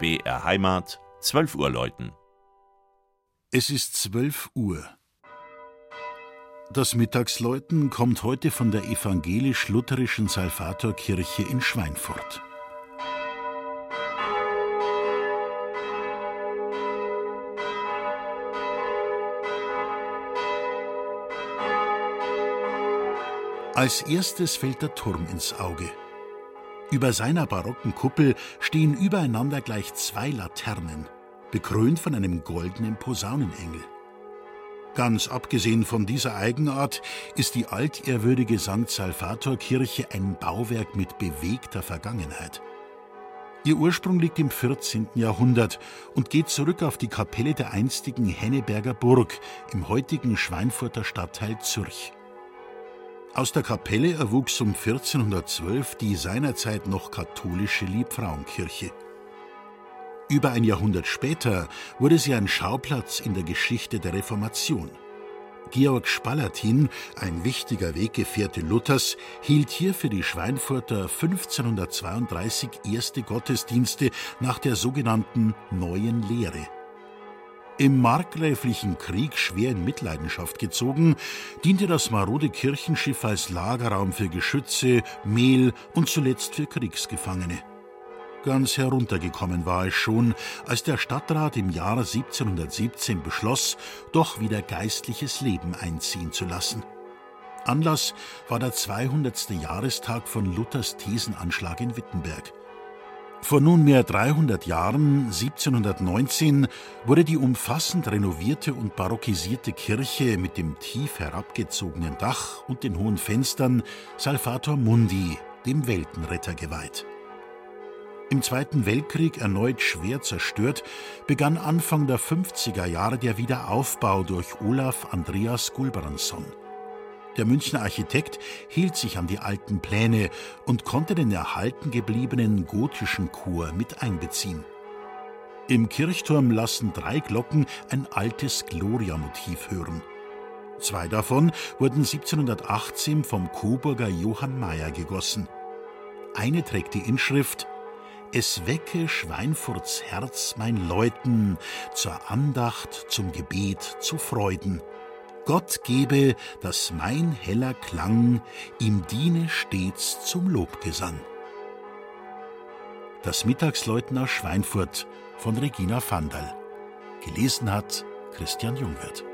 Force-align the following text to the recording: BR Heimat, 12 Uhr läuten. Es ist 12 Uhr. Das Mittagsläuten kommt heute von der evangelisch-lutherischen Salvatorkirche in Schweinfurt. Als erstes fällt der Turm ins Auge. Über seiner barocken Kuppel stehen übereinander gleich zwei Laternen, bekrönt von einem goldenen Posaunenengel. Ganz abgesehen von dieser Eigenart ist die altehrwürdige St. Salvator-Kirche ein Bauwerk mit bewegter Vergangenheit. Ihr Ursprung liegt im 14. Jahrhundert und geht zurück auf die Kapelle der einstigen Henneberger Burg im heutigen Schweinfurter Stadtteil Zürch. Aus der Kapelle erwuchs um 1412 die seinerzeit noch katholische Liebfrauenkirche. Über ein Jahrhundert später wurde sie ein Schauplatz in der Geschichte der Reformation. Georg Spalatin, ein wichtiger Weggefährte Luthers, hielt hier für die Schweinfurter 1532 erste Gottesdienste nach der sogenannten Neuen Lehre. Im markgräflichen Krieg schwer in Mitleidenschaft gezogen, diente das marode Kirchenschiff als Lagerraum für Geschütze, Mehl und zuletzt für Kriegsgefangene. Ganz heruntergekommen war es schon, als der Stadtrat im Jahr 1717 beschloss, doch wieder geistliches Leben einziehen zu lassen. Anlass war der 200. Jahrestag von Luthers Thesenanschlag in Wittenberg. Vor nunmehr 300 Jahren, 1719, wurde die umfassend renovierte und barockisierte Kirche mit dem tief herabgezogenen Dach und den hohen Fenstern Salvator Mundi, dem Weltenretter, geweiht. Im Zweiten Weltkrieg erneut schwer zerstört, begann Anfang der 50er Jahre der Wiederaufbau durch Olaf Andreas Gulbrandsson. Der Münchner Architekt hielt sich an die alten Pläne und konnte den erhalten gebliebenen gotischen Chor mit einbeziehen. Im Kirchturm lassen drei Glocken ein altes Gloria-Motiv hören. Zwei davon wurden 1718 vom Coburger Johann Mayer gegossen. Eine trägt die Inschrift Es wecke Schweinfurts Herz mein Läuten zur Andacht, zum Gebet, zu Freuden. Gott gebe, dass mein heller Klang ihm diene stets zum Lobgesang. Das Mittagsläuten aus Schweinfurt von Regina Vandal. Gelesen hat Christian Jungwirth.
BR 0.00 0.44
Heimat, 0.44 1.00
12 1.18 1.56
Uhr 1.56 1.70
läuten. 1.70 2.12
Es 3.50 3.68
ist 3.68 3.96
12 3.96 4.50
Uhr. 4.54 4.88
Das 6.72 6.94
Mittagsläuten 6.94 7.90
kommt 7.90 8.22
heute 8.22 8.52
von 8.52 8.70
der 8.70 8.84
evangelisch-lutherischen 8.84 10.28
Salvatorkirche 10.28 11.42
in 11.42 11.60
Schweinfurt. 11.60 12.40
Als 23.74 24.02
erstes 24.02 24.54
fällt 24.54 24.80
der 24.80 24.94
Turm 24.94 25.26
ins 25.26 25.54
Auge. 25.54 25.90
Über 26.90 27.12
seiner 27.12 27.46
barocken 27.46 27.94
Kuppel 27.94 28.34
stehen 28.60 28.94
übereinander 28.94 29.60
gleich 29.60 29.92
zwei 29.94 30.30
Laternen, 30.30 31.06
bekrönt 31.50 31.98
von 31.98 32.14
einem 32.14 32.44
goldenen 32.44 32.96
Posaunenengel. 32.96 33.82
Ganz 34.94 35.28
abgesehen 35.28 35.84
von 35.84 36.06
dieser 36.06 36.34
Eigenart 36.34 37.02
ist 37.36 37.54
die 37.54 37.66
altehrwürdige 37.66 38.58
St. 38.58 38.88
Salvator-Kirche 38.88 40.08
ein 40.12 40.36
Bauwerk 40.40 40.96
mit 40.96 41.18
bewegter 41.18 41.82
Vergangenheit. 41.82 42.62
Ihr 43.64 43.76
Ursprung 43.76 44.18
liegt 44.18 44.38
im 44.38 44.50
14. 44.50 45.08
Jahrhundert 45.14 45.78
und 46.14 46.30
geht 46.30 46.48
zurück 46.48 46.82
auf 46.82 46.96
die 46.96 47.08
Kapelle 47.08 47.52
der 47.52 47.72
einstigen 47.72 48.26
Henneberger 48.26 48.94
Burg 48.94 49.38
im 49.72 49.88
heutigen 49.88 50.38
Schweinfurter 50.38 51.04
Stadtteil 51.04 51.58
Zürch. 51.60 52.12
Aus 53.34 53.52
der 53.52 53.62
Kapelle 53.62 54.14
erwuchs 54.14 54.60
um 54.60 54.68
1412 54.68 55.96
die 55.96 56.16
seinerzeit 56.16 56.86
noch 56.88 57.10
katholische 57.10 57.84
Liebfrauenkirche. 57.84 58.90
Über 60.28 60.50
ein 60.50 60.64
Jahrhundert 60.64 61.06
später 61.06 61.68
wurde 61.98 62.18
sie 62.18 62.34
ein 62.34 62.48
Schauplatz 62.48 63.20
in 63.20 63.34
der 63.34 63.44
Geschichte 63.44 64.00
der 64.00 64.14
Reformation. 64.14 64.90
Georg 65.70 66.08
Spalatin, 66.08 66.88
ein 67.16 67.44
wichtiger 67.44 67.94
Weggefährte 67.94 68.60
Luthers, 68.60 69.16
hielt 69.42 69.70
hier 69.70 69.92
für 69.92 70.08
die 70.08 70.22
Schweinfurter 70.22 71.02
1532 71.02 72.70
erste 72.90 73.22
Gottesdienste 73.22 74.10
nach 74.40 74.58
der 74.58 74.76
sogenannten 74.76 75.54
Neuen 75.70 76.22
Lehre. 76.22 76.77
Im 77.80 78.00
markgräflichen 78.00 78.98
Krieg 78.98 79.38
schwer 79.38 79.70
in 79.70 79.84
Mitleidenschaft 79.84 80.58
gezogen, 80.58 81.14
diente 81.64 81.86
das 81.86 82.10
marode 82.10 82.48
Kirchenschiff 82.48 83.24
als 83.24 83.50
Lagerraum 83.50 84.12
für 84.12 84.28
Geschütze, 84.28 85.04
Mehl 85.22 85.72
und 85.94 86.08
zuletzt 86.08 86.56
für 86.56 86.66
Kriegsgefangene. 86.66 87.62
Ganz 88.44 88.78
heruntergekommen 88.78 89.64
war 89.64 89.86
es 89.86 89.94
schon, 89.94 90.34
als 90.66 90.82
der 90.82 90.96
Stadtrat 90.96 91.56
im 91.56 91.70
Jahr 91.70 91.98
1717 91.98 93.22
beschloss, 93.22 93.76
doch 94.10 94.40
wieder 94.40 94.60
geistliches 94.60 95.40
Leben 95.40 95.76
einziehen 95.76 96.32
zu 96.32 96.46
lassen. 96.46 96.82
Anlass 97.64 98.12
war 98.48 98.58
der 98.58 98.72
200. 98.72 99.50
Jahrestag 99.50 100.26
von 100.26 100.52
Luthers 100.52 100.96
Thesenanschlag 100.96 101.80
in 101.80 101.96
Wittenberg. 101.96 102.52
Vor 103.48 103.62
nunmehr 103.62 104.02
300 104.02 104.66
Jahren, 104.66 105.28
1719, 105.28 106.68
wurde 107.06 107.24
die 107.24 107.38
umfassend 107.38 108.06
renovierte 108.06 108.74
und 108.74 108.94
barockisierte 108.94 109.72
Kirche 109.72 110.36
mit 110.36 110.58
dem 110.58 110.78
tief 110.80 111.18
herabgezogenen 111.18 112.18
Dach 112.18 112.68
und 112.68 112.82
den 112.82 112.98
hohen 112.98 113.16
Fenstern 113.16 113.82
Salvator 114.18 114.76
Mundi, 114.76 115.38
dem 115.64 115.86
Weltenretter, 115.86 116.52
geweiht. 116.52 117.06
Im 118.28 118.42
Zweiten 118.42 118.84
Weltkrieg 118.84 119.38
erneut 119.38 119.80
schwer 119.80 120.20
zerstört, 120.20 120.82
begann 121.26 121.56
Anfang 121.56 122.06
der 122.06 122.18
50er 122.18 122.84
Jahre 122.84 123.16
der 123.16 123.38
Wiederaufbau 123.38 124.24
durch 124.24 124.60
Olaf 124.60 125.14
Andreas 125.14 125.72
Gulbrandsson. 125.72 126.44
Der 127.38 127.46
Münchner 127.46 127.82
Architekt 127.82 128.40
hielt 128.66 128.96
sich 128.96 129.16
an 129.16 129.28
die 129.28 129.38
alten 129.38 129.78
Pläne 129.78 130.28
und 130.66 130.84
konnte 130.84 131.14
den 131.14 131.30
erhalten 131.30 131.92
gebliebenen 131.92 132.66
gotischen 132.66 133.30
Chor 133.30 133.72
mit 133.72 134.02
einbeziehen. 134.02 134.64
Im 135.68 135.88
Kirchturm 135.88 136.50
lassen 136.50 136.92
drei 136.92 137.20
Glocken 137.20 137.66
ein 137.90 138.08
altes 138.10 138.66
Gloria-Motiv 138.66 139.70
hören. 139.70 140.02
Zwei 140.80 141.06
davon 141.06 141.52
wurden 141.78 141.98
1718 141.98 143.22
vom 143.22 143.52
Coburger 143.52 144.08
Johann 144.08 144.58
Mayer 144.58 144.90
gegossen. 144.90 145.48
Eine 146.34 146.64
trägt 146.64 146.94
die 146.94 147.08
Inschrift 147.08 147.68
Es 148.32 148.66
wecke 148.66 149.08
Schweinfurts 149.08 150.02
Herz 150.02 150.56
mein 150.58 150.88
Läuten 150.88 151.56
zur 151.94 152.30
Andacht, 152.30 153.06
zum 153.08 153.30
Gebet, 153.30 153.82
zu 154.00 154.18
Freuden. 154.18 154.82
Gott 155.48 155.82
gebe, 155.82 156.36
dass 156.60 156.92
mein 156.92 157.32
heller 157.32 157.72
Klang 157.72 158.42
ihm 158.78 159.06
diene 159.10 159.48
stets 159.48 160.22
zum 160.26 160.50
Lobgesang. 160.50 161.18
Das 163.22 163.46
Mittagsläuten 163.46 164.18
aus 164.18 164.28
Schweinfurt 164.28 165.06
von 165.38 165.56
Regina 165.56 166.02
Vandal. 166.06 166.54
Gelesen 167.24 167.72
hat 167.72 168.04
Christian 168.34 168.76
Jungwirth. 168.76 169.24